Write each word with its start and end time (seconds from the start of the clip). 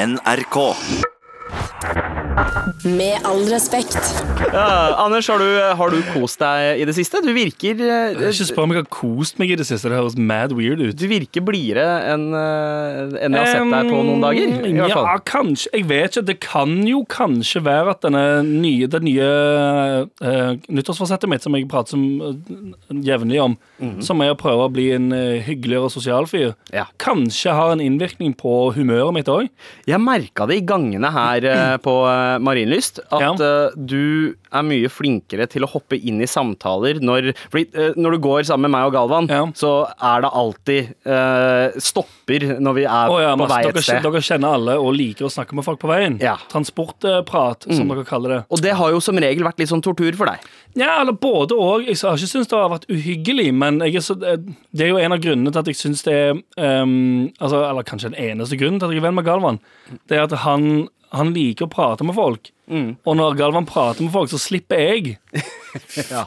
NRK. 0.00 0.56
Med 2.84 3.20
all 3.26 3.42
respekt. 3.50 3.96
Ja, 4.52 4.94
Anders, 5.04 5.28
har 5.28 5.38
du, 5.40 5.48
har 5.76 5.92
du 5.92 5.98
kost 6.14 6.40
deg 6.40 6.80
i 6.80 6.84
det 6.88 6.94
siste? 6.96 7.20
Du 7.24 7.30
virker 7.36 7.80
eh, 7.84 8.20
Ikke 8.30 8.46
spør 8.48 8.64
om 8.66 8.72
jeg 8.74 8.80
har 8.82 8.88
kost 8.92 9.38
meg 9.40 9.52
i 9.52 9.56
det 9.58 9.66
siste. 9.68 9.90
Det 9.90 9.98
høres 9.98 10.16
mad 10.16 10.54
weird 10.56 10.80
ut. 10.82 10.94
Du 10.98 11.04
virker 11.10 11.44
blidere 11.44 11.84
enn 12.12 12.26
eh, 12.36 13.16
enn 13.26 13.36
jeg 13.36 13.42
har 13.42 13.50
sett 13.52 13.72
deg 13.74 13.90
på 13.92 14.00
noen 14.06 14.24
dager. 14.24 14.54
I 14.70 14.72
hvert 14.76 14.92
Ja, 14.92 14.98
fall. 15.00 15.22
kanskje. 15.28 15.72
Jeg 15.76 15.86
vet 15.90 16.16
ikke. 16.16 16.24
Det 16.30 16.36
kan 16.44 16.74
jo 16.88 17.02
kanskje 17.10 17.62
være 17.66 17.94
at 17.96 18.04
denne 18.06 18.24
nye, 18.46 18.88
det 18.90 19.00
nye 19.06 19.28
uh, 19.28 20.52
nyttårsforsettet 20.70 21.30
mitt, 21.32 21.44
som 21.44 21.56
jeg 21.58 21.68
prater 21.70 21.96
som, 21.96 22.04
uh, 22.22 23.00
jevnlig 23.04 23.40
om, 23.44 23.56
som 24.04 24.20
er 24.24 24.32
å 24.34 24.38
prøve 24.40 24.66
å 24.68 24.72
bli 24.72 24.88
en 24.96 25.10
uh, 25.14 25.38
hyggeligere 25.46 25.90
sosial 25.92 26.28
fyr, 26.30 26.54
Ja. 26.74 26.86
kanskje 27.02 27.54
har 27.56 27.74
en 27.74 27.82
innvirkning 27.84 28.34
på 28.38 28.54
humøret 28.76 29.14
mitt 29.16 29.30
òg. 29.32 29.48
Jeg 29.88 30.00
merka 30.04 30.46
det 30.50 30.60
i 30.60 30.66
gangene 30.66 31.10
her 31.14 31.44
eh, 31.48 31.69
på 31.78 31.94
eh, 32.10 32.38
Marienlyst, 32.42 33.00
at 33.10 33.20
Ja. 33.20 33.32
eh, 33.34 33.70
du 33.76 34.34
er 34.50 34.62
mye 34.66 34.88
flinkere 34.90 35.46
til 35.48 35.62
å 35.62 35.68
hoppe 35.70 35.96
inn 35.96 36.20
i 36.20 36.26
samtaler 36.26 36.98
når 37.00 37.30
Fordi 37.50 37.68
eh, 37.74 37.92
når 37.96 38.16
du 38.16 38.18
går 38.18 38.42
sammen 38.48 38.70
med 38.70 38.74
meg 38.78 38.88
og 38.88 38.92
Galvan, 38.96 39.28
Ja. 39.30 39.44
så 39.54 39.86
er 40.00 40.22
det 40.22 40.30
alltid 40.34 40.94
uh, 41.06 41.78
stopper 41.78 42.58
når 42.60 42.74
vi 42.74 42.84
er 42.84 43.10
oh, 43.10 43.20
ja, 43.22 43.36
på 43.36 43.46
vei 43.48 43.60
et 43.64 43.74
dere, 43.74 43.82
sted. 43.82 44.02
dere 44.02 44.20
kjenner 44.22 44.54
alle 44.58 44.76
og 44.78 44.94
liker 44.94 45.26
å 45.28 45.30
snakke 45.30 45.54
med 45.54 45.64
folk 45.64 45.80
på 45.80 45.88
veien. 45.90 46.18
Transportprat, 46.50 47.66
som 47.70 47.88
dere 47.88 48.04
kaller 48.08 48.34
det. 48.34 48.40
Og 48.50 48.62
det 48.62 48.74
har 48.78 48.90
jo 48.94 49.00
som 49.00 49.18
regel 49.20 49.44
vært 49.46 49.60
litt 49.60 49.70
sånn 49.70 49.82
tortur 49.84 50.16
for 50.18 50.30
deg. 50.30 50.44
Ja, 50.78 51.00
eller 51.00 51.12
både 51.12 51.56
og. 51.58 51.86
Jeg 51.88 51.98
har 52.02 52.16
ikke 52.16 52.30
syntes 52.30 52.50
det 52.50 52.58
har 52.58 52.70
vært 52.70 52.86
uhyggelig, 52.90 53.48
men 53.54 53.80
er 53.82 54.00
så, 54.04 54.14
det 54.18 54.84
er 54.84 54.92
jo 54.92 55.00
en 55.02 55.12
av 55.16 55.22
grunnene 55.22 55.50
til 55.52 55.62
at 55.62 55.70
jeg 55.70 55.78
syns 55.80 56.04
det 56.06 56.14
er 56.14 56.30
um, 56.82 57.30
altså, 57.40 57.64
Eller 57.66 57.86
kanskje 57.86 58.12
den 58.12 58.30
eneste 58.30 58.58
grunnen 58.60 58.78
til 58.80 58.88
at 58.90 58.94
jeg 58.94 59.02
er 59.02 59.08
venn 59.08 59.18
med 59.18 59.26
Galvan. 59.26 59.60
Det 60.08 60.18
er 60.18 60.26
at 60.28 60.36
han, 60.44 60.88
han 61.12 61.32
liker 61.34 61.66
å 61.66 61.70
prate 61.72 62.04
med 62.06 62.14
folk. 62.14 62.50
Og 62.70 63.16
når 63.18 63.34
Galvan 63.38 63.66
prater 63.66 64.04
med 64.06 64.12
folk, 64.14 64.30
så 64.30 64.38
slipper 64.38 64.78
jeg. 64.78 65.16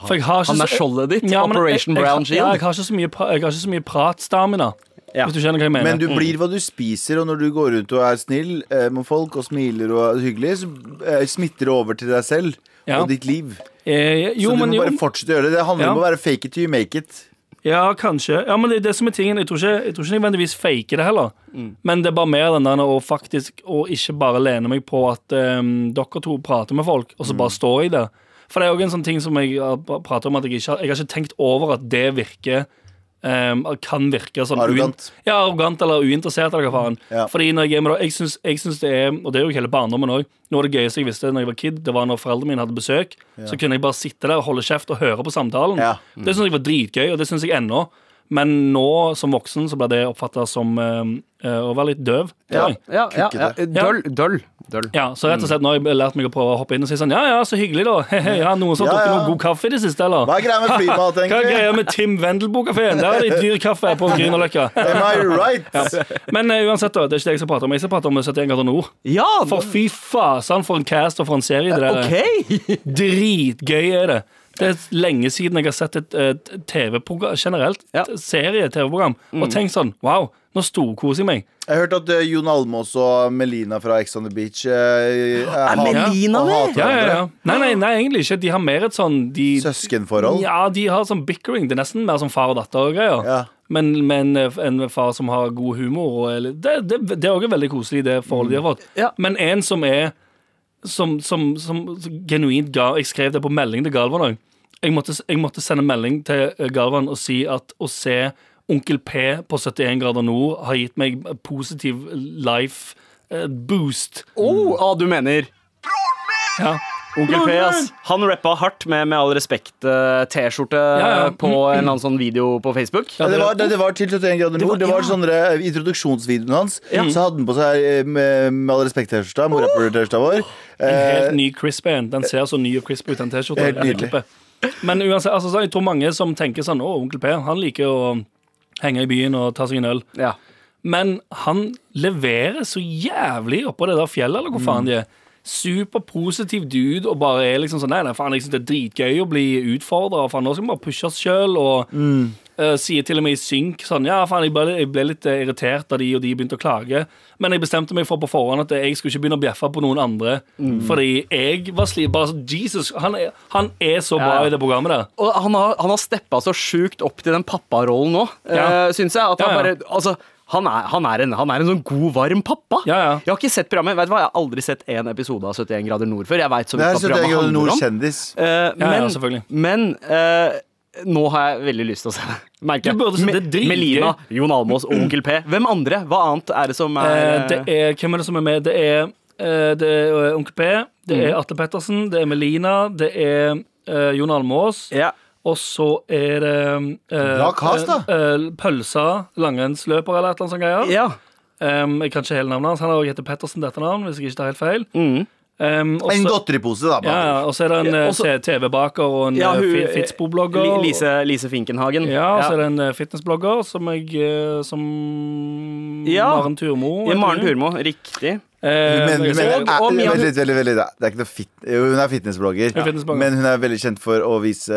For 0.07 0.15
jeg 0.17 0.23
har 0.23 0.43
ikke 0.43 0.51
Han 0.53 0.61
er 0.65 0.71
skjoldet 0.71 1.09
ditt, 1.13 1.25
Ja, 1.31 1.43
Operation 1.47 1.95
jeg, 1.95 1.99
jeg, 2.01 2.03
Brown 2.03 2.25
Shield? 2.27 2.39
ja, 2.41 2.49
jeg 2.55 2.61
har 2.63 2.73
ikke 2.75 2.87
så 2.89 2.95
mye, 2.97 3.09
pra- 3.11 3.29
jeg 3.33 3.41
har 3.43 3.51
ikke 3.53 3.61
så 3.63 3.71
mye 3.73 3.85
pratstamina. 3.87 4.67
Ja. 5.13 5.27
Hvis 5.27 5.35
du 5.37 5.41
skjønner 5.43 5.61
hva 5.61 5.67
jeg 5.69 5.73
mener. 5.75 5.87
Men 5.91 5.99
du 6.01 6.07
blir 6.15 6.39
hva 6.41 6.47
du 6.49 6.57
spiser, 6.63 7.19
og 7.21 7.27
når 7.29 7.37
du 7.43 7.47
går 7.53 7.75
rundt 7.77 7.91
og 7.93 8.01
er 8.07 8.15
snill 8.17 8.53
eh, 8.73 8.87
med 8.89 9.05
folk 9.05 9.35
og 9.37 9.45
smiler 9.45 9.91
og 9.93 10.03
er 10.07 10.21
hyggelig, 10.25 10.53
så 10.63 10.69
eh, 11.05 11.25
smitter 11.29 11.69
det 11.69 11.73
over 11.75 11.99
til 11.99 12.09
deg 12.15 12.23
selv 12.27 12.55
Ja. 12.89 12.97
og 13.03 13.07
ditt 13.13 13.23
liv. 13.29 13.53
eh, 13.85 14.33
jo, 14.35 14.49
så 14.49 14.55
du 14.57 14.63
men 14.65 14.69
må 14.73 14.79
jo, 14.79 14.81
bare 14.87 14.97
fortsette 14.99 15.31
å 15.31 15.37
gjøre 15.37 15.47
det. 15.51 15.53
Det 15.59 15.65
handler 15.69 15.85
Ja. 15.85 15.91
om 15.93 16.01
å 16.01 16.07
være 16.07 16.17
fake 16.19 16.45
it 16.49 16.51
till 16.57 16.63
you 16.65 16.71
make 16.73 16.95
it. 16.97 17.21
Ja, 17.63 17.93
kanskje. 17.95 18.41
Ja, 18.47 18.57
men 18.59 18.69
det 18.69 18.81
er 18.81 18.89
det 18.89 18.95
som 18.97 19.07
er 19.07 19.15
tingen. 19.15 19.37
Jeg 19.39 19.47
tror 19.47 19.57
ikke 19.61 19.85
jeg 19.85 19.95
tror 19.95 20.03
ikke 20.05 20.17
nødvendigvis 20.19 20.55
faker 20.59 20.99
det 20.99 21.05
heller. 21.07 21.29
Mm. 21.53 21.69
Men 21.83 22.01
det 22.03 22.09
er 22.11 22.17
bare 22.17 22.27
mer 22.27 22.51
den 22.57 22.67
der 22.67 22.81
å 22.83 22.97
faktisk 22.99 23.61
Å 23.63 23.85
ikke 23.87 24.17
bare 24.19 24.41
lene 24.43 24.67
meg 24.67 24.83
på 24.89 25.05
at 25.11 25.31
um, 25.59 25.93
dere 25.95 26.21
to 26.25 26.37
prater 26.43 26.75
med 26.75 26.85
folk, 26.85 27.13
og 27.17 27.25
så 27.25 27.33
Mm. 27.33 27.37
bare 27.39 27.49
stå 27.55 27.73
i 27.85 27.87
det. 27.93 28.07
For 28.49 28.59
det 28.59 28.67
er 28.67 28.75
òg 28.75 28.83
en 28.83 28.89
sånn 28.91 29.03
ting 29.05 29.19
som 29.23 29.33
jeg 29.39 29.55
har 29.59 29.77
om 30.27 30.35
at 30.35 30.43
jeg 30.43 30.59
ikke 30.59 30.79
Jeg 30.81 30.89
har 30.89 30.97
ikke 30.99 31.13
tenkt 31.13 31.33
over 31.39 31.73
at 31.73 31.87
det 31.89 32.13
virker 32.15 32.65
ehm, 33.23 33.63
kan 33.81 34.09
virke 34.13 34.45
sånn 34.47 34.61
Arrogant. 34.63 35.09
Ja, 35.27 35.39
arrogant 35.41 35.81
eller 35.81 36.03
uinteressert. 36.03 36.53
Eller 36.53 36.69
hva 36.69 36.83
faen. 36.83 36.97
Ja. 37.09 37.25
Fordi 37.31 37.51
når 37.55 37.67
jeg 37.69 37.79
er 37.79 37.85
med 37.85 37.95
da, 37.95 37.97
jeg 38.03 38.15
syns, 38.15 38.37
jeg 38.43 38.61
syns 38.61 38.79
det 38.83 38.91
er 38.93 39.11
Og 39.11 39.31
det 39.33 39.41
er 39.41 39.47
jo 39.47 39.55
hele 39.55 39.71
barndommen 39.71 40.11
òg. 40.13 40.27
Noe 40.53 40.61
av 40.61 40.67
det 40.67 40.77
gøyeste 40.77 41.01
jeg 41.01 41.09
visste 41.09 41.31
når 41.31 41.45
jeg 41.45 41.49
var 41.49 41.59
kid, 41.63 41.81
det 41.83 41.93
var 41.95 42.05
når 42.09 42.21
foreldrene 42.21 42.53
mine 42.53 42.63
hadde 42.65 42.77
besøk. 42.77 43.17
Så 43.49 43.57
kunne 43.57 43.79
jeg 43.79 43.83
bare 43.83 43.97
sitte 43.97 44.29
der 44.29 44.37
og 44.37 44.47
holde 44.47 44.65
kjeft 44.65 44.91
og 44.93 44.99
høre 45.01 45.23
på 45.25 45.33
samtalen. 45.33 45.81
Ja. 45.81 45.95
Det 46.13 46.35
syns 46.35 46.49
jeg 46.51 46.57
var 46.57 46.65
dritgøy, 46.67 47.07
og 47.13 47.17
det 47.21 47.27
syns 47.29 47.45
jeg 47.47 47.55
ennå. 47.57 47.87
Men 48.29 48.73
nå 48.73 49.13
som 49.19 49.33
voksen 49.35 49.67
så 49.69 49.77
ble 49.77 49.89
det 49.91 50.01
oppfatta 50.07 50.45
som 50.49 50.77
eh, 50.79 51.03
eh, 51.45 51.59
å 51.59 51.73
være 51.75 51.91
litt 51.93 52.01
døv. 52.07 52.31
Ja. 52.53 52.69
Ja, 52.87 53.09
ja, 53.17 53.27
ja. 53.35 53.49
Døll, 53.65 53.99
døll. 54.07 54.39
døll. 54.71 54.87
Ja, 54.95 55.09
så 55.19 55.29
rett 55.29 55.43
og 55.43 55.49
slett 55.51 55.61
nå 55.61 55.73
har 55.73 55.77
jeg 55.81 55.97
lært 55.99 56.15
meg 56.17 56.29
å 56.29 56.31
prøve 56.33 56.55
å 56.55 56.59
hoppe 56.61 56.77
inn 56.77 56.85
og 56.85 56.89
si 56.89 56.97
sånn 56.97 57.11
Ja, 57.13 57.19
ja, 57.29 57.41
så 57.45 57.59
hyggelig, 57.59 57.83
da. 57.85 57.95
Hehe, 58.13 58.37
ja, 58.39 58.53
noen 58.57 58.79
som 58.79 58.87
har 58.87 58.95
Ja, 58.95 58.99
drukket 59.01 59.11
ja. 59.11 59.17
noe 59.19 59.29
god 59.33 59.41
kaffe 59.43 59.69
i 59.69 59.73
det 59.75 59.81
siste, 59.83 60.07
eller? 60.07 60.25
Hva 60.29 60.37
er 60.39 60.45
greia 60.47 60.59
med 60.63 60.73
flymat, 60.79 61.19
Hva 61.19 61.39
er 61.41 61.49
greia 61.49 61.73
med 61.77 61.91
Tim 61.93 62.15
Wendelboe-kafeen? 62.23 63.01
Der 63.03 63.17
er 63.19 63.27
det 63.27 63.41
dyr 63.43 63.59
kaffe 63.61 63.93
på 63.99 64.09
Grünerløkka. 64.15 64.69
Am 64.87 65.01
I 65.03 65.25
right? 65.29 65.67
Men 66.33 66.49
uh, 66.49 66.61
uansett, 66.71 66.95
da, 66.95 67.05
det 67.05 67.19
er 67.19 67.21
ikke 67.21 67.33
det 67.33 67.35
jeg 67.37 67.43
skal 67.43 67.51
prate 67.53 67.67
om. 67.67 67.75
Jeg 67.75 67.83
skal 67.83 67.93
prate 67.93 68.09
om 68.09 68.21
71 68.23 68.49
grader 68.53 68.69
nord. 68.71 68.89
Ja, 69.05 69.27
For 69.51 69.65
fy 69.65 69.85
faen, 69.93 70.65
for 70.65 70.79
en 70.79 70.87
cast 70.87 71.19
og 71.21 71.29
for 71.29 71.37
en 71.37 71.45
serie 71.45 71.75
det 71.75 71.83
der 71.83 72.01
er. 72.01 72.07
OK! 72.07 72.79
Dritgøy 73.03 73.91
er 73.99 74.15
det. 74.15 74.21
Det 74.59 74.67
er 74.69 74.75
lenge 74.93 75.29
siden 75.33 75.57
jeg 75.57 75.65
har 75.65 75.75
sett 75.75 75.95
et, 75.97 76.13
et 76.13 76.51
TV-program 76.69 77.33
generelt. 77.39 77.81
Ja. 77.95 78.03
et 78.05 78.19
Serie-TV-program. 78.21 79.15
Og 79.39 79.49
tenkt 79.53 79.73
sånn 79.73 79.93
Wow, 80.05 80.29
nå 80.53 80.61
storkoser 80.65 81.23
jeg 81.23 81.29
meg. 81.29 81.45
Jeg 81.63 81.71
har 81.77 81.85
hørt 81.85 81.93
at 81.95 82.09
eh, 82.11 82.25
Jon 82.27 82.49
Almås 82.51 82.91
og 82.99 83.31
Melina 83.33 83.79
fra 83.81 84.01
Ex 84.03 84.17
on 84.19 84.25
the 84.27 84.33
Beach 84.35 84.65
eh, 84.67 85.45
er 85.47 85.79
Melina 85.79 86.41
med? 86.45 86.75
Ja, 86.77 86.89
ja, 86.91 87.05
ja. 87.07 87.21
Nei, 87.47 87.57
nei, 87.61 87.69
nei, 87.79 87.91
egentlig 88.01 88.25
ikke. 88.25 88.37
De 88.43 88.51
har 88.51 88.59
mer 88.61 88.85
et 88.89 88.97
sånn 88.97 89.29
de, 89.33 89.47
Søskenforhold. 89.63 90.41
Ja, 90.43 90.57
de 90.75 90.85
har 90.91 91.05
sånn 91.09 91.23
bickering. 91.27 91.69
Det 91.71 91.77
er 91.77 91.81
nesten 91.81 92.03
mer 92.09 92.19
som 92.21 92.31
far 92.33 92.51
og 92.53 92.59
datter-greier. 92.59 93.23
Ja. 93.25 93.39
Men 93.73 93.93
med 94.05 94.35
en, 94.37 94.59
en 94.61 94.89
far 94.91 95.13
som 95.17 95.31
har 95.31 95.53
god 95.55 95.79
humor. 95.79 96.11
Og, 96.25 96.27
eller- 96.35 96.53
det, 96.61 96.75
det, 96.91 96.99
det 97.15 97.23
er 97.29 97.31
også 97.33 97.49
veldig 97.55 97.71
koselig, 97.71 98.03
det 98.05 98.19
forholdet 98.27 98.57
de 98.57 98.59
har 98.61 98.67
fått. 98.73 98.85
Ja. 98.99 99.13
Men 99.23 99.39
en 99.41 99.63
som 99.65 99.87
er 99.87 100.11
som, 100.85 101.19
som, 101.23 101.53
som 101.59 101.83
genuint 102.27 102.71
ga 102.73 102.93
Jeg 102.99 103.09
skrev 103.09 103.33
det 103.33 103.41
på 103.43 103.51
melding 103.51 103.85
til 103.85 103.93
Galvan 103.93 104.25
òg. 104.27 104.41
Jeg, 104.83 104.93
jeg 105.29 105.39
måtte 105.39 105.63
sende 105.63 105.85
melding 105.85 106.21
til 106.27 106.49
eh, 106.51 106.71
Galvan 106.73 107.07
og 107.11 107.19
si 107.19 107.43
at 107.49 107.75
å 107.79 107.87
se 107.91 108.31
Onkel 108.71 108.99
P 109.03 109.25
på 109.47 109.59
71 109.59 109.99
grader 109.99 110.23
nord 110.23 110.61
har 110.67 110.79
gitt 110.79 110.95
meg 110.99 111.23
positiv 111.43 112.05
life 112.13 112.95
boost. 113.27 113.49
boost. 113.67 114.23
Oh, 114.35 114.77
ah, 114.79 114.93
du 114.95 115.07
mener 115.09 115.49
Ja. 116.59 116.77
Onkel 117.17 117.43
P, 117.45 117.57
ass. 117.61 117.91
Han 118.09 118.23
rappa 118.25 118.55
hardt 118.57 118.85
med 118.89 119.07
Med 119.07 119.19
all 119.19 119.33
respekt 119.37 119.85
eh, 119.85 120.23
Ja, 120.25 121.09
ja. 121.09 121.31
på 121.37 121.47
en 121.47 121.77
eller 121.77 121.81
annen 121.81 122.01
sånn 122.01 122.17
video 122.17 122.59
på 122.63 122.73
Facebook. 122.73 123.11
Ja, 123.19 123.27
det, 123.29 123.37
var, 123.41 123.57
det, 123.59 123.67
det 123.69 123.77
var 123.77 123.93
til 123.93 124.09
71 124.09 124.39
grader 124.39 124.63
nord. 124.63 124.79
Det 124.81 124.89
var 124.89 125.03
ja. 125.03 125.07
sånn 125.11 125.25
eh, 125.29 125.65
introduksjonsvideoen 125.69 126.55
hans. 126.57 126.79
Så 126.89 127.25
hadde 127.27 127.41
han 127.41 127.49
på 127.49 127.57
seg 127.57 127.85
eh, 127.89 128.01
med, 128.05 128.53
med 128.57 128.73
all 128.75 128.85
respekt 128.87 129.13
T-skjorta. 129.13 129.49
Morapper-T-skjorta 129.53 130.21
vår. 130.23 130.41
En 130.79 130.97
helt 130.97 131.37
ny 131.37 131.49
crisp 131.53 131.89
en. 131.91 132.09
Den 132.13 132.25
ser 132.27 132.47
så 132.49 132.57
ny 132.61 132.73
og 132.81 132.87
crisp 132.87 133.11
ut, 133.11 133.19
den 133.19 133.33
T-skjorta. 133.33 134.23
Men 134.81 135.03
uansett, 135.03 135.33
altså, 135.33 135.51
så 135.51 135.63
jeg 135.65 135.73
tror 135.73 135.83
mange 135.85 136.09
som 136.15 136.31
tenker 136.39 136.63
sånn 136.65 136.81
Å, 136.81 136.93
onkel 137.01 137.19
P, 137.19 137.33
han 137.45 137.59
liker 137.59 137.89
å 137.89 138.13
henge 138.81 139.03
i 139.03 139.09
byen 139.09 139.35
og 139.37 139.51
ta 139.57 139.67
seg 139.69 139.81
en 139.81 139.89
øl. 139.91 140.01
Ja. 140.17 140.33
Men 140.83 141.17
han 141.45 141.69
leverer 141.95 142.65
så 142.67 142.81
jævlig 142.81 143.63
oppå 143.69 143.87
det 143.87 143.99
der 143.99 144.09
fjellet, 144.09 144.41
eller 144.41 144.55
hvor 144.55 144.63
faen 144.63 144.87
de 144.89 144.97
er. 145.01 145.11
Superpositiv 145.43 146.65
dude 146.71 147.09
og 147.09 147.17
bare 147.21 147.43
er 147.49 147.59
liksom 147.63 147.81
sånn 147.83 147.91
Nei, 147.93 148.01
nei, 148.07 148.13
faen, 148.17 148.33
jeg 148.37 148.45
synes 148.45 148.53
det 148.55 148.61
er 148.61 148.69
dritgøy 148.71 149.21
å 149.23 149.27
bli 149.29 149.45
utfordra. 149.75 150.25
Faen, 150.31 150.45
nå 150.47 150.53
skal 150.55 150.65
vi 150.65 150.71
bare 150.71 150.83
pushe 150.85 151.07
oss 151.09 151.19
sjøl. 151.19 151.57
Og 151.59 151.91
eh, 151.93 152.75
sier 152.79 153.03
til 153.05 153.19
og 153.19 153.25
med 153.25 153.35
i 153.35 153.39
synk 153.41 153.83
sånn 153.87 154.07
Ja, 154.07 154.21
faen, 154.29 154.45
jeg 154.47 154.53
ble, 154.55 154.63
jeg 154.79 154.89
ble 154.93 155.05
litt 155.11 155.27
eh, 155.29 155.41
irritert 155.43 155.89
da 155.91 155.99
de 155.99 156.07
og 156.17 156.23
de 156.23 156.31
begynte 156.33 156.55
å 156.57 156.61
klage. 156.63 157.03
Men 157.43 157.55
jeg 157.57 157.63
bestemte 157.65 157.95
meg 157.97 158.07
for 158.09 158.21
på 158.23 158.29
forhånd 158.31 158.63
at 158.65 158.71
jeg 158.77 158.95
skulle 158.99 159.11
ikke 159.13 159.25
begynne 159.25 159.39
å 159.41 159.43
bjeffe 159.43 159.69
på 159.75 159.83
noen 159.83 159.99
andre. 159.99 160.37
Fordi 160.87 161.09
jeg 161.27 161.73
var 161.75 161.89
slitt. 161.91 162.11
Bare 162.13 162.31
så 162.31 162.39
Jesus, 162.53 162.93
han 163.03 163.17
er, 163.19 163.33
han 163.55 163.71
er 163.83 163.99
så 164.05 164.19
bra 164.21 164.39
Ja. 164.39 164.45
i 164.47 164.53
det 164.53 164.61
programmet 164.63 164.93
der. 164.95 165.07
Og 165.19 165.33
han 165.43 165.57
har, 165.59 165.75
han 165.81 165.91
har 165.91 165.99
steppa 166.01 166.39
så 166.45 166.53
sjukt 166.55 167.03
opp 167.03 167.19
til 167.25 167.35
den 167.35 167.43
papparollen 167.43 168.15
nå, 168.15 168.27
Ja. 168.47 168.87
uh, 168.87 168.93
syns 168.95 169.17
jeg. 169.19 169.23
At 169.27 169.41
han 169.43 169.49
Ja, 169.49 169.57
ja. 169.57 169.61
bare 169.75 169.91
Altså, 169.91 170.15
han 170.53 170.67
er, 170.69 170.87
han, 170.93 171.05
er 171.09 171.23
en, 171.25 171.33
han 171.39 171.51
er 171.53 171.63
en 171.63 171.69
sånn 171.73 171.81
god, 171.89 172.09
varm 172.15 172.41
pappa. 172.45 172.79
Ja, 172.89 172.97
ja. 173.01 173.13
Jeg 173.25 173.31
har 173.33 173.39
ikke 173.41 173.51
sett 173.53 173.69
programmet. 173.71 173.97
Vet 173.99 174.07
du 174.11 174.13
hva, 174.15 174.21
Jeg 174.23 174.29
har 174.31 174.37
aldri 174.43 174.63
sett 174.65 174.83
én 174.87 175.09
episode 175.11 175.49
av 175.49 175.57
71 175.57 175.87
grader 175.89 176.09
nord 176.09 176.29
før. 176.29 176.43
Jeg 176.45 176.53
vet 176.53 176.69
så 176.73 176.77
mye 176.79 176.85
er 176.91 176.93
hva 176.97 177.01
programmet 177.07 177.35
handler 177.39 177.57
nord 177.57 177.73
om. 177.73 177.81
kjendis. 177.81 178.21
Eh, 178.37 178.45
Ja, 178.45 178.69
ja, 178.77 178.91
men 178.93 179.09
selvfølgelig. 179.09 179.43
men 179.49 179.87
eh, 180.07 180.61
nå 181.09 181.23
har 181.33 181.47
jeg 181.49 181.63
veldig 181.71 181.85
lyst 181.89 182.05
til 182.05 182.11
å 182.11 182.15
se 182.19 182.27
det. 182.29 182.37
Merker 182.69 182.91
jeg. 182.91 182.97
Du 182.99 183.03
burde 183.03 183.17
se 183.23 183.31
det, 183.33 183.43
det. 183.51 183.63
Melina, 183.67 184.11
Jon 184.29 184.51
Almaas 184.53 184.85
og 184.85 184.93
Onkel 184.93 185.23
P. 185.25 185.39
Hvem 185.49 185.65
andre? 185.71 186.03
Hva 186.05 186.19
annet 186.29 186.53
er 186.53 186.67
det 186.69 186.75
som 186.77 186.97
er 187.01 187.09
uh, 187.09 187.47
det 187.49 187.57
er, 187.65 187.95
hvem 187.97 188.13
er 188.13 188.21
det 188.21 188.27
som 188.29 188.37
er 188.37 188.45
med? 188.45 188.63
Det 188.67 188.75
er, 188.77 189.09
eh, 189.41 189.73
det 189.81 189.89
er 189.89 190.37
Onkel 190.37 190.53
P, 190.53 190.69
det 191.09 191.17
Mm. 191.17 191.23
er 191.27 191.33
Atle 191.39 191.57
Pettersen, 191.59 192.03
det 192.13 192.21
er 192.21 192.29
Melina, 192.29 192.75
det 192.93 193.09
er 193.11 193.57
eh, 193.89 194.11
Jon 194.19 194.31
Almaas. 194.31 194.85
ja. 194.93 195.09
Og 195.45 195.57
så 195.59 195.89
er 196.07 196.39
det 196.39 196.55
eh, 197.11 197.37
Bra 197.37 197.51
cast, 197.59 197.87
da. 197.89 197.97
eh, 198.07 198.23
eh, 198.47 198.49
Pølsa, 198.57 199.27
langrennsløper 199.35 200.17
eller 200.17 200.31
et 200.31 200.39
eller 200.39 200.47
annet 200.47 200.55
sånt 200.57 200.61
greier. 200.63 200.91
ja. 200.93 201.09
Um, 201.63 202.01
jeg 202.01 202.11
kan 202.11 202.23
ikke 202.25 202.35
hele 202.35 202.49
navnet 202.49 202.73
hans. 202.73 202.79
Han 202.81 202.89
har 202.89 202.97
også 202.99 203.07
heter 203.13 203.23
Pettersen 203.23 203.61
dette 203.63 203.77
etternavn, 203.77 204.01
hvis 204.03 204.17
jeg 204.19 204.31
ikke 204.31 204.35
tar 204.35 204.49
helt 204.49 204.57
feil. 204.59 204.81
Mm. 204.97 205.27
Um, 205.63 205.91
også, 206.01 206.15
En 206.17 206.23
godteripose, 206.27 206.89
da. 206.89 206.95
ja, 206.97 206.99
bare. 207.07 207.27
ja, 207.29 207.35
og 207.47 207.53
så 207.55 207.63
er 207.63 207.67
det 207.71 207.77
en 207.79 207.93
Ja, 207.93 208.07
eh, 208.33 208.39
TV-baker 208.43 209.03
og 209.05 209.27
en 209.29 209.35
Ja, 209.37 209.53
ja, 209.53 209.61
hun- 209.61 209.93
Fitsbo-blogger. 209.93 210.81
Lise, 210.83 211.11
Lise 211.23 211.47
Finkenhagen. 211.47 212.09
Ja, 212.11 212.25
og 212.35 212.43
så 212.43 212.53
er 212.53 212.57
det 212.57 212.65
en 212.65 212.79
eh, 212.79 212.91
fitnessblogger 212.97 213.63
som 213.63 213.87
jeg 213.93 214.09
eh, 214.15 214.61
Som 214.63 216.03
Ja. 216.09 216.27
Maren 216.35 216.57
Turmo. 216.57 217.07
Ja, 217.07 217.15
Maren. 217.15 217.39
Turmo. 217.45 217.69
Riktig. 217.77 218.41
Eh, 218.63 219.05
Men, 219.05 219.21
men, 219.21 219.29
og- 219.67 219.67
og 219.83 219.91
er, 219.91 220.07
veldig, 220.13 220.35
veldig, 220.37 220.55
veldig, 220.55 220.75
det 220.75 221.03
er 221.03 221.09
ikke 221.11 221.19
noe 221.19 221.27
fit, 221.27 221.49
jo, 221.67 221.81
hun 221.89 221.99
er 221.99 222.07
fitnessblogger, 222.07 222.71
er 222.71 223.15
men 223.19 223.33
hun 223.35 223.45
er 223.49 223.57
veldig 223.59 223.79
kjent 223.81 223.99
for 223.99 224.23
å 224.23 224.37
vise 224.41 224.71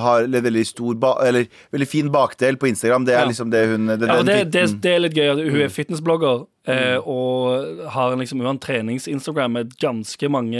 Har 0.00 0.22
en 0.24 0.32
veldig 0.32 0.62
stor 0.66 0.94
ba, 0.96 1.10
Eller 1.28 1.44
veldig 1.70 1.88
fin 1.90 2.08
bakdel 2.10 2.56
på 2.56 2.70
Instagram. 2.70 3.04
Det 3.04 3.12
er 3.14 3.20
Ja. 3.20 3.26
liksom 3.28 3.50
det 3.52 3.66
hun 3.68 3.86
det, 3.86 4.00
Ja, 4.08 4.16
og 4.18 4.24
det, 4.24 4.50
det, 4.50 4.80
det 4.80 4.94
er 4.94 4.98
litt 5.04 5.14
gøy 5.14 5.28
at 5.34 5.44
hun 5.44 5.60
er 5.60 5.68
fitnessblogger 5.68 6.46
Mm. 6.68 7.00
og 7.08 7.88
har 7.92 8.12
en, 8.12 8.18
liksom, 8.18 8.38
hun 8.40 8.44
har 8.46 8.52
en 8.52 8.58
trenings-Instagram 8.60 9.52
med 9.52 9.70
ganske 9.80 10.28
mange 10.28 10.58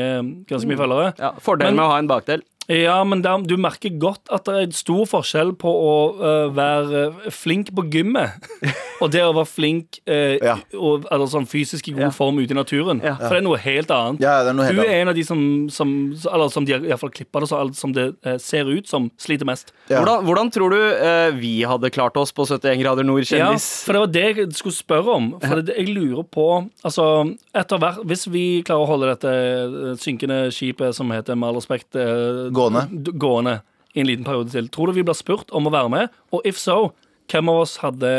Ganske 0.48 0.64
mye 0.66 0.78
følgere. 0.80 1.10
Ja, 1.18 1.32
Fordelen 1.38 1.74
Men- 1.74 1.76
med 1.76 1.84
å 1.84 1.90
ha 1.92 1.98
en 1.98 2.08
bakdel. 2.08 2.42
Ja, 2.70 3.02
men 3.04 3.22
der, 3.22 3.38
du 3.48 3.56
merker 3.56 3.88
godt 3.98 4.28
at 4.30 4.44
det 4.44 4.54
er 4.54 4.70
stor 4.76 5.06
forskjell 5.08 5.54
på 5.56 5.68
å 5.72 5.92
uh, 6.20 6.48
være 6.52 7.14
flink 7.32 7.70
på 7.74 7.84
gymmet 7.90 8.30
og 9.00 9.10
det 9.14 9.20
å 9.22 9.32
være 9.36 9.46
flink 9.46 10.00
eh, 10.06 10.38
Ja. 10.42 10.56
og, 10.74 11.04
eller 11.10 11.26
sånn 11.30 11.46
fysisk 11.46 11.88
i 11.88 11.92
god 11.94 12.08
Ja. 12.08 12.10
form 12.10 12.38
ute 12.40 12.50
i 12.50 12.56
naturen. 12.58 13.00
Ja. 13.04 13.14
For 13.20 13.30
det 13.36 13.38
er 13.42 13.46
noe 13.46 13.58
helt 13.62 13.90
annet. 13.94 14.20
Ja, 14.24 14.42
det 14.42 14.50
er 14.50 14.56
noe 14.58 14.66
helt 14.66 14.78
annet. 14.78 14.90
er 14.90 15.00
en 15.02 15.08
av 15.12 15.14
de 15.14 15.24
som, 15.24 15.42
som 15.70 15.92
Eller 16.32 16.48
som 16.50 16.64
de 16.64 16.72
har 16.72 16.80
i 16.82 16.88
hvert 16.90 17.00
fall 17.00 17.10
klippa 17.14 17.40
det, 17.40 17.48
så 17.50 17.60
alt 17.60 17.76
som 17.78 17.92
det 17.94 18.08
eh, 18.26 18.38
ser 18.42 18.64
ut 18.66 18.88
som, 18.90 19.10
sliter 19.18 19.46
mest. 19.46 19.72
Ja. 19.88 20.00
Hvordan, 20.02 20.24
hvordan 20.26 20.50
tror 20.50 20.70
du 20.74 20.78
eh, 20.80 21.30
vi 21.38 21.62
hadde 21.62 21.90
klart 21.94 22.16
oss 22.16 22.32
på 22.32 22.46
71 22.48 22.82
grader 22.82 23.04
nord 23.06 23.22
Ja, 23.30 23.52
kjendis? 23.52 23.68
for 23.84 23.92
det 23.92 24.00
var 24.00 24.12
det 24.18 24.26
jeg 24.36 24.52
skulle 24.58 24.74
spørre 24.74 25.14
om. 25.14 25.30
For 25.40 25.62
det, 25.62 25.76
jeg 25.78 25.94
lurer 25.94 26.24
på 26.26 26.48
Altså, 26.84 27.06
etter 27.54 27.78
hvert 27.78 28.02
Hvis 28.08 28.26
vi 28.32 28.62
klarer 28.66 28.82
å 28.82 28.90
holde 28.90 29.12
dette 29.14 29.30
eh, 29.32 29.94
synkende 30.00 30.48
skipet 30.50 30.94
som 30.94 31.10
heter 31.14 31.36
med 31.38 31.48
all 31.50 31.60
respekt 31.60 31.94
eh, 31.96 32.48
Gående. 32.50 32.86
d- 32.90 33.12
gående 33.14 33.60
i 33.96 34.00
en 34.02 34.06
liten 34.06 34.24
periode 34.26 34.50
til, 34.52 34.66
tror 34.68 34.86
du 34.90 34.92
vi 34.98 35.02
blir 35.02 35.16
spurt 35.16 35.48
om 35.56 35.66
å 35.66 35.70
være 35.72 35.88
med? 35.90 36.10
Og 36.32 36.42
if 36.46 36.58
so, 36.60 36.92
hvem 37.32 37.48
av 37.50 37.62
oss 37.64 37.78
hadde 37.80 38.10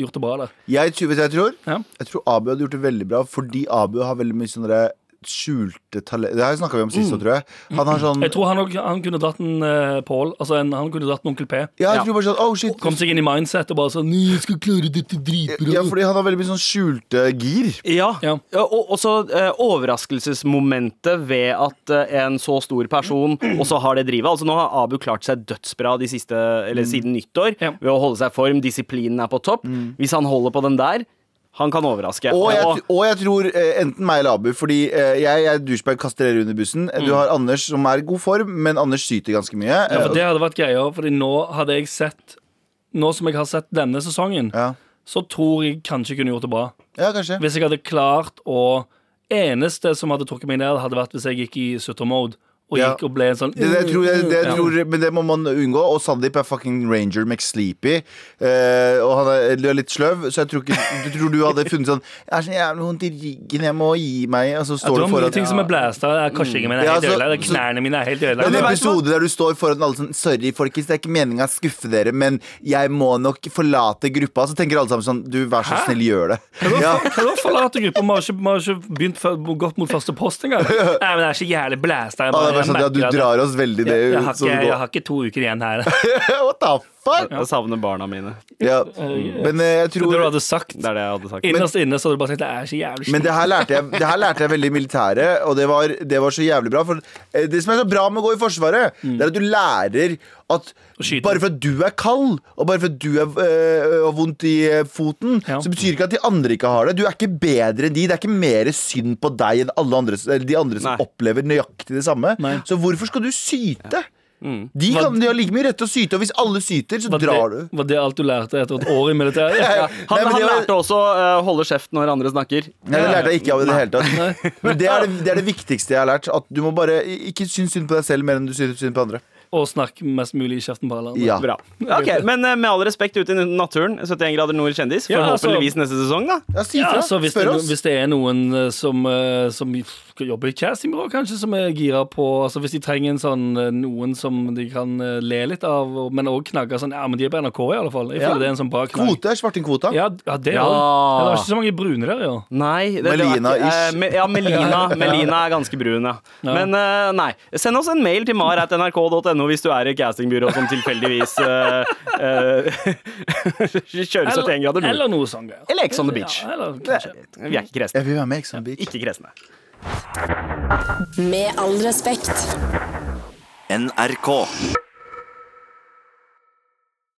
gjort 0.00 0.16
det 0.16 0.22
bra 0.22 0.36
der? 0.42 0.54
Jeg 0.70 0.94
tror, 0.96 1.08
vet 1.10 1.16
du 1.16 1.22
hva 1.22 1.26
jeg 1.28 1.34
tror? 1.36 1.56
Ja. 1.66 1.78
Jeg 2.00 2.10
tror 2.10 2.22
Abu 2.34 2.50
hadde 2.52 2.64
gjort 2.66 2.76
det 2.76 2.82
veldig 2.84 3.08
bra, 3.12 3.22
fordi 3.36 3.64
Abu 3.72 4.00
har 4.04 4.18
veldig 4.20 4.36
mye 4.36 4.52
sånne 4.52 4.80
skjulte 5.26 6.02
talent 6.04 6.34
Det 6.36 6.44
her 6.44 6.56
snakka 6.56 6.76
vi 6.78 6.82
om 6.86 6.90
sist, 6.90 7.12
Mm. 7.12 7.20
tror 7.20 7.32
jeg. 7.34 7.44
Han 7.76 7.86
har 7.86 7.98
sånn 7.98 8.22
Jeg 8.22 8.32
tror 8.32 8.46
han, 8.48 8.56
også- 8.58 8.84
han 8.86 9.02
kunne 9.02 9.18
dratt 9.20 9.40
en 9.40 9.62
uh, 9.62 10.00
Paul. 10.02 10.34
Altså 10.40 10.60
en, 10.60 10.72
han 10.72 10.90
kunne 10.90 11.06
dratt 11.06 11.24
en 11.24 11.30
Onkel 11.34 11.46
P. 11.46 11.54
Ja, 11.78 11.92
jeg 11.92 11.96
Ja. 11.96 12.04
tror 12.04 12.14
bare 12.14 12.26
sånn 12.30 12.40
Oh, 12.40 12.54
shit. 12.54 12.78
Kom 12.80 12.94
seg 12.94 13.10
inn 13.10 13.18
i 13.18 13.22
mindset 13.22 13.70
og 13.70 13.76
bare 13.76 13.90
sånn 13.90 14.06
«Nei, 14.10 14.32
Jeg 14.32 14.42
skal 14.42 14.56
klare 14.58 14.90
dette 14.92 15.16
dritbra. 15.22 15.72
Ja, 15.72 15.82
fordi 15.82 16.02
han 16.04 16.14
har 16.14 16.22
veldig 16.22 16.38
mye 16.38 16.50
sånn 16.52 16.62
skjulte 16.62 17.38
gir. 17.38 17.80
Ja, 17.84 18.16
Ja. 18.22 18.38
Ja, 18.52 18.62
og 18.64 18.88
også 18.90 19.28
uh, 19.30 19.52
overraskelsesmomentet 19.58 21.26
ved 21.26 21.54
at 21.54 21.90
uh, 21.90 22.06
en 22.24 22.38
så 22.38 22.60
stor 22.62 22.86
person 22.88 23.36
også 23.62 23.80
har 23.82 23.96
det 23.98 24.06
drivet. 24.08 24.28
Altså 24.30 24.46
Nå 24.48 24.54
har 24.56 24.84
Abu 24.84 24.98
klart 24.98 25.24
seg 25.26 25.44
dødsbra 25.46 25.98
de 26.00 26.08
siste, 26.10 26.36
eller 26.70 26.82
siden 26.88 27.14
nyttår 27.16 27.56
Ja. 27.60 27.72
ved 27.80 27.90
å 27.92 27.98
holde 28.00 28.18
seg 28.20 28.32
i 28.32 28.36
form. 28.36 28.60
Disiplinen 28.64 29.20
er 29.22 29.28
på 29.28 29.40
topp. 29.42 29.64
Hvis 29.98 30.12
han 30.16 30.24
holder 30.24 30.50
på 30.54 30.62
den 30.62 30.76
der, 30.78 31.04
han 31.56 31.70
kan 31.72 31.84
overraske. 31.88 32.32
Og 32.36 32.50
jeg, 32.52 32.64
Og- 32.66 32.80
og 32.92 33.02
jeg 33.06 33.16
tror 33.24 33.46
eh, 33.48 33.80
enten 33.80 34.04
meg 34.04 34.20
eller 34.20 34.34
Abu, 34.36 34.50
fordi 34.52 34.90
eh, 34.92 35.14
jeg, 35.22 35.44
jeg 35.46 35.62
douchebag 35.64 35.98
kaster 36.02 36.28
dere 36.28 36.42
under 36.44 36.54
bussen. 36.58 36.90
Du 37.04 37.12
har 37.14 37.28
Anders 37.32 37.64
som 37.66 37.86
er 37.88 37.98
i 38.02 38.06
god 38.06 38.20
form, 38.20 38.50
men 38.66 38.76
Anders 38.78 39.06
syter 39.08 39.32
ganske 39.38 39.56
mye. 39.56 39.72
Ja, 39.72 39.86
for 40.02 40.10
Eh, 40.10 40.14
det 40.18 40.24
hadde 40.26 40.42
vært 40.42 40.58
greia, 40.58 40.82
Fordi 40.92 41.10
nå 41.16 41.30
hadde 41.56 41.78
jeg 41.78 41.88
sett 41.88 42.36
Nå 42.96 43.10
som 43.14 43.26
jeg 43.28 43.36
har 43.36 43.44
sett 43.44 43.66
denne 43.74 44.00
sesongen, 44.00 44.50
ja. 44.54 44.74
så 45.04 45.20
tror 45.28 45.64
jeg 45.64 45.82
kanskje 45.84 46.14
jeg 46.14 46.18
kunne 46.22 46.32
gjort 46.32 46.42
det 46.46 46.50
bra. 46.50 46.72
ja, 46.96 47.10
kanskje. 47.12 47.38
Hvis 47.40 47.54
jeg 47.58 47.62
hadde 47.66 47.82
klart 47.82 48.40
å 48.46 48.86
Eneste 49.28 49.90
som 49.98 50.10
hadde 50.14 50.24
trukket 50.24 50.46
meg 50.46 50.60
ned, 50.60 50.78
hadde 50.78 50.94
vært 50.96 51.10
hvis 51.16 51.24
jeg 51.26 51.36
gikk 51.40 51.56
i 51.58 51.66
sutter-mode. 51.82 52.36
Og 52.68 52.78
Ja. 52.80 52.88
gikk 52.96 53.04
og 53.06 53.12
ble 53.14 53.28
en 53.30 53.36
sånn 53.38 53.52
Det, 53.54 53.62
det, 53.70 53.82
tror 53.92 54.04
jeg, 54.04 54.22
det, 54.28 54.38
Ja. 54.44 54.54
tror, 54.56 54.74
men 54.90 54.98
det 55.00 55.12
må 55.14 55.22
man 55.24 55.44
unngå. 55.46 55.78
Og 55.78 56.00
Sandeep 56.02 56.34
er 56.34 56.42
fucking 56.42 56.90
Ranger 56.90 57.24
McSleepy. 57.24 58.02
Uh, 58.42 58.98
og 59.06 59.12
han 59.22 59.28
er, 59.54 59.74
litt 59.78 59.88
sløv, 59.88 60.26
så 60.34 60.42
jeg 60.42 60.48
tror 60.50 60.64
ikke 60.64 60.74
Du 61.06 61.10
tror 61.14 61.30
du 61.30 61.38
hadde 61.46 61.62
funnet 61.70 61.86
sånn 61.86 62.02
Jeg 62.02 62.34
har 62.34 62.42
så 62.42 62.52
jævlig 62.56 62.82
vondt 62.84 63.04
i 63.06 63.10
ryggen, 63.14 63.62
jeg 63.68 63.74
må 63.78 63.92
gi 63.96 64.26
meg. 64.26 64.56
Og 64.58 64.66
så 64.66 64.78
står 64.82 64.98
du 64.98 65.06
foran 65.14 65.30
ting 65.32 65.46
som 65.46 65.60
er 65.62 65.68
blæsta. 65.70 66.10
Korsryggen 66.34 66.68
min 66.68 66.80
er 66.80 66.84
Ja, 66.88 66.92
helt 66.98 67.04
så- 67.06 67.14
ødelagt. 67.14 67.46
Knærne 67.46 67.80
mine 67.86 67.94
er 68.00 68.04
helt 68.10 68.20
Det 68.20 68.28
ødelagt. 68.34 68.46
en 68.46 68.52
du 68.52 68.58
episode 68.66 69.04
der 69.14 69.20
du 69.20 69.28
står 69.28 69.54
foran 69.54 69.82
alle 69.86 69.94
sånn 69.94 70.12
Sorry, 70.14 70.50
folkens, 70.50 70.86
det 70.86 70.90
er 70.90 70.98
ikke 70.98 71.14
meninga 71.14 71.46
å 71.46 71.52
skuffe 71.54 71.88
dere, 71.88 72.12
men 72.12 72.40
jeg 72.64 72.90
må 72.90 73.14
nok 73.20 73.38
forlate 73.46 74.10
gruppa. 74.12 74.48
Så 74.50 74.54
tenker 74.58 74.76
alle 74.78 74.88
sammen 74.88 75.06
sånn 75.06 75.22
Du, 75.30 75.46
vær 75.46 75.62
så 75.62 75.78
snill, 75.86 76.02
gjør 76.02 76.28
det. 76.34 76.40
Ja. 76.82 76.98
Hva 76.98 77.36
forlate 77.38 77.78
gruppa? 77.78 78.02
Vi 78.02 78.42
har 78.42 78.58
ikke, 78.58 78.82
begynt 78.90 79.58
godt 79.58 79.78
mot 79.78 79.88
faste 79.88 80.12
post 80.14 80.42
engang. 80.42 80.62
Nei, 81.00 81.14
men 81.14 81.22
det 81.22 81.30
er 81.30 81.38
så 81.38 81.46
jævlig 81.48 81.80
blæsta. 81.80 82.24
Jeg, 82.26 82.32
bare- 82.32 82.55
bare 82.56 82.68
sånn, 82.70 82.82
ja, 82.82 82.90
du 82.92 83.00
drar 83.04 83.44
oss 83.44 83.56
veldig 83.58 83.86
ned. 83.86 83.96
jeg, 83.96 84.12
jeg, 84.16 84.26
har 84.26 84.36
ikke, 84.36 84.58
det 84.60 84.68
jeg 84.70 84.82
har 84.82 84.92
ikke 84.92 85.06
to 85.06 85.22
uker 85.28 85.46
igjen 85.46 85.64
her. 85.68 85.86
What 86.48 86.60
the 86.60 86.95
fuck? 87.06 87.30
Jeg 87.32 87.48
savner 87.50 87.80
barna 87.82 88.08
mine. 88.10 88.34
Ja. 88.62 88.82
Men 88.98 89.62
jeg 89.62 89.90
tror 89.94 90.10
Det 90.12 90.20
du 90.20 90.24
hadde 90.26 90.42
sagt 90.44 90.74
Det 90.76 90.84
er 90.90 90.96
det 90.98 91.04
jeg 91.06 91.14
hadde 91.16 91.32
sagt. 91.32 91.46
Innerst 91.50 91.78
inne 91.80 92.00
så 92.02 92.08
hadde 92.10 92.18
du 92.18 92.22
bare 92.24 92.32
sagt 92.34 92.42
det 92.44 92.50
er 92.52 92.70
så 92.70 92.80
jævlig 92.80 93.12
Men 93.14 93.24
det 93.26 93.34
her 93.36 93.50
lærte 93.52 93.76
jeg, 93.78 93.88
det 93.96 94.06
her 94.10 94.20
lærte 94.22 94.44
jeg 94.46 94.52
veldig 94.56 94.70
i 94.72 94.74
militæret, 94.76 95.44
og 95.46 95.56
det 95.58 95.68
var, 95.70 95.94
det 96.12 96.22
var 96.26 96.34
så 96.36 96.46
jævlig 96.46 96.72
bra. 96.74 96.82
For 96.88 97.00
eh, 97.32 97.46
det 97.52 97.62
som 97.64 97.74
er 97.76 97.82
så 97.84 97.88
bra 97.88 98.06
med 98.10 98.22
å 98.22 98.26
gå 98.28 98.34
i 98.36 98.40
Forsvaret, 98.40 98.98
det 99.06 99.20
er 99.20 99.30
at 99.32 99.36
du 99.38 99.44
lærer 99.46 100.16
at 100.56 100.68
bare 101.24 101.40
for 101.42 101.48
at 101.50 101.56
du 101.60 101.82
er 101.84 101.92
kald, 101.98 102.36
og 102.54 102.68
bare 102.70 102.78
for 102.82 102.88
at 102.92 102.98
du 103.02 103.16
har 103.18 103.40
øh, 103.42 104.04
vondt 104.16 104.44
i 104.46 104.54
eh, 104.70 104.84
foten, 104.86 105.40
Ja. 105.46 105.58
så 105.60 105.72
betyr 105.72 105.96
ikke 105.96 106.06
at 106.06 106.14
de 106.14 106.20
andre 106.26 106.54
ikke 106.54 106.70
har 106.70 106.86
det. 106.88 106.96
Du 107.00 107.04
er 107.04 107.16
ikke 107.16 107.28
bedre 107.42 107.88
enn 107.90 107.96
de. 107.96 108.06
Det 108.06 108.14
er 108.14 108.20
ikke 108.22 108.30
mer 108.32 108.70
synd 108.76 109.18
på 109.22 109.32
deg 109.36 109.64
enn 109.66 109.72
alle 109.76 109.98
andre, 109.98 110.18
eller 110.28 110.46
de 110.46 110.58
andre 110.60 110.82
som 110.84 111.02
opplever 111.02 111.42
nøyaktig 111.46 111.98
det 111.98 112.04
samme. 112.06 112.36
Nei. 112.42 112.54
Så 112.68 112.78
hvorfor 112.80 113.10
skal 113.10 113.26
du 113.26 113.32
syte? 113.34 114.04
De, 114.40 114.88
Hva- 114.92 115.02
kan, 115.06 115.18
de 115.20 115.26
har 115.26 115.34
like 115.34 115.54
mye 115.54 115.64
rett 115.64 115.78
til 115.80 115.86
å 115.86 115.90
syte, 115.90 116.18
og 116.18 116.20
hvis 116.22 116.32
alle 116.38 116.60
syter, 116.60 117.00
så 117.02 117.08
drar 117.18 117.50
det, 117.54 117.60
du. 117.70 117.76
var 117.80 117.86
det 117.88 117.96
alt 118.02 118.16
du 118.18 118.22
lærte 118.28 118.60
etter 118.60 118.76
et 118.82 118.90
år 118.92 119.10
i 119.10 119.14
militæret? 119.16 119.56
Ja, 119.76 119.86
Han, 120.10 120.18
Nei, 120.20 120.24
han 120.24 120.32
var- 120.36 120.50
lærte 120.60 120.76
også 120.76 120.98
å 121.00 121.42
holde 121.46 121.64
kjeft 121.70 121.90
når 121.96 122.12
andre 122.12 122.30
snakker. 122.34 122.68
Nei, 122.86 123.00
det 123.00 123.12
lærte 123.14 123.32
jeg 123.32 123.42
ikke 123.42 123.54
av 123.56 123.62
i 123.64 123.68
det 123.70 123.78
hele 123.80 123.94
tatt. 123.96 124.60
Men 124.66 124.78
det 124.82 124.90
er 124.92 125.06
det, 125.06 125.10
det 125.24 125.32
er 125.34 125.40
det 125.40 125.46
viktigste 125.48 125.96
jeg 125.96 126.02
har 126.02 126.10
lært. 126.12 126.28
At 126.36 126.44
du 126.52 126.60
må 126.66 126.74
bare 126.76 127.00
ikke 127.30 127.48
synes 127.48 127.72
synd 127.74 127.88
på 127.88 127.96
deg 127.98 128.04
selv 128.06 128.28
mer 128.28 128.36
enn 128.42 128.46
du 128.50 128.54
synes 128.56 128.76
synd 128.82 128.94
på 128.96 129.06
andre. 129.08 129.22
Og 129.52 129.66
snakk 129.68 130.02
mest 130.02 130.34
mulig 130.34 130.56
i 130.58 130.64
kjeften 130.66 130.88
på 130.90 130.96
alle 130.98 131.12
andre. 131.14 131.24
Ja. 131.26 131.38
Bra. 131.40 131.56
Okay, 132.00 132.20
Men 132.26 132.44
eh, 132.44 132.56
med 132.56 132.68
all 132.70 132.80
respekt 132.84 133.16
ute 133.16 133.30
i 133.32 133.44
naturen, 133.46 133.98
71 134.02 134.34
grader 134.36 134.52
nord 134.54 134.72
kjendis. 134.74 135.08
Ja, 135.08 135.20
altså- 135.22 135.46
Forhåpentligvis 135.48 135.76
neste 135.76 135.94
sesong, 136.02 136.26
da. 136.26 136.40
Ja, 136.54 136.62
si 136.64 136.78
Ja, 136.78 136.88
ifra. 136.90 136.96
altså, 137.02 137.18
hvis, 137.20 137.34
det, 137.34 137.42
Spør 137.46 137.54
oss. 137.54 137.68
hvis 137.70 137.82
det 137.82 137.92
er 137.92 138.06
noen 138.08 138.40
eh, 138.54 138.70
som, 138.70 139.06
eh, 139.06 139.48
som 139.50 139.72
jobber 140.18 140.48
i 140.48 140.52
castingbyrå, 140.52 141.10
kanskje, 141.12 141.36
som 141.38 141.52
er 141.54 141.70
gira 141.76 142.04
på 142.08 142.24
altså 142.46 142.60
Hvis 142.60 142.72
de 142.72 142.80
trenger 142.80 143.10
en 143.10 143.18
sånn 143.18 143.44
eh, 143.60 143.70
noen 143.70 144.14
som 144.16 144.54
de 144.54 144.68
kan 144.70 145.00
eh, 145.00 145.20
le 145.20 145.46
litt 145.46 145.62
av, 145.64 145.86
og- 145.96 146.12
men 146.12 146.26
òg 146.26 146.44
knagge 146.50 146.78
sånn 146.80 146.92
Ja, 146.92 147.06
men 147.06 147.18
de 147.18 147.24
er 147.26 147.30
på 147.30 147.38
NRK, 147.42 147.60
i 147.74 147.76
alle 147.78 147.90
fall. 147.90 148.08
Jeg 148.12 148.20
Ja. 148.22 148.28
føler 148.30 148.38
det 148.40 148.46
er 148.46 148.50
en 148.50 148.56
sånn 148.66 148.70
bra 148.70 148.86
knagg. 148.86 149.06
Kvote. 149.20 149.36
Svartingkvota. 149.36 149.92
Ja, 149.94 150.08
ja, 150.26 150.36
det 150.36 150.54
Ja. 150.54 150.64
òg. 150.64 151.18
Det 151.20 151.24
var 151.26 151.36
ikke 151.36 151.50
så 151.52 151.56
mange 151.60 151.76
brune 151.76 152.06
der, 152.06 152.20
ja. 152.24 152.42
Nei. 152.50 152.90
Det, 152.96 153.04
det 153.04 153.18
var 153.18 153.36
Melina-ish. 153.36 153.94
eh, 153.94 153.96
me, 153.96 154.10
ja, 154.10 154.26
Melina. 154.26 154.88
Melina 154.96 155.46
er 155.46 155.50
ganske 155.50 155.76
brun, 155.78 156.02
ja. 156.02 156.16
Ja. 156.42 156.54
Men 156.54 156.74
eh, 156.74 157.12
nei. 157.12 157.32
Send 157.54 157.76
oss 157.76 157.88
en 157.88 158.02
mail 158.02 158.24
til 158.24 158.34
mar.nrk.no 158.34 159.35
hvis 159.50 159.62
du 159.64 159.68
er 159.74 159.90
i 159.90 159.94
castingbyrå 159.98 160.48
som 160.56 160.64
tilfeldigvis 160.70 161.36
uh, 161.44 161.84
kjører 164.12 164.32
71 164.32 164.64
grader 164.64 164.80
nord. 164.80 164.90
eller 164.90 165.12
noe 165.12 165.26
sånt. 165.28 165.52
Eller 165.68 165.84
Ex 165.84 166.00
on 166.00 166.08
the 166.08 166.16
beach. 166.16 166.40
Ja, 166.42 166.56
eller. 166.56 166.80
Vi 166.80 167.52
er 167.52 167.62
ikke 167.62 167.80
kresne. 167.82 168.00
Jeg 168.00 168.08
vil 168.08 168.16
være 168.22 168.30
med, 168.32 168.48
on 168.54 168.64
the 168.64 168.72
Beach. 168.72 168.80
Ikke 168.88 169.04
kresne. 169.04 169.28
Med 171.20 171.52
all 171.60 171.76
respekt. 171.84 172.32
NRK. 173.68 174.28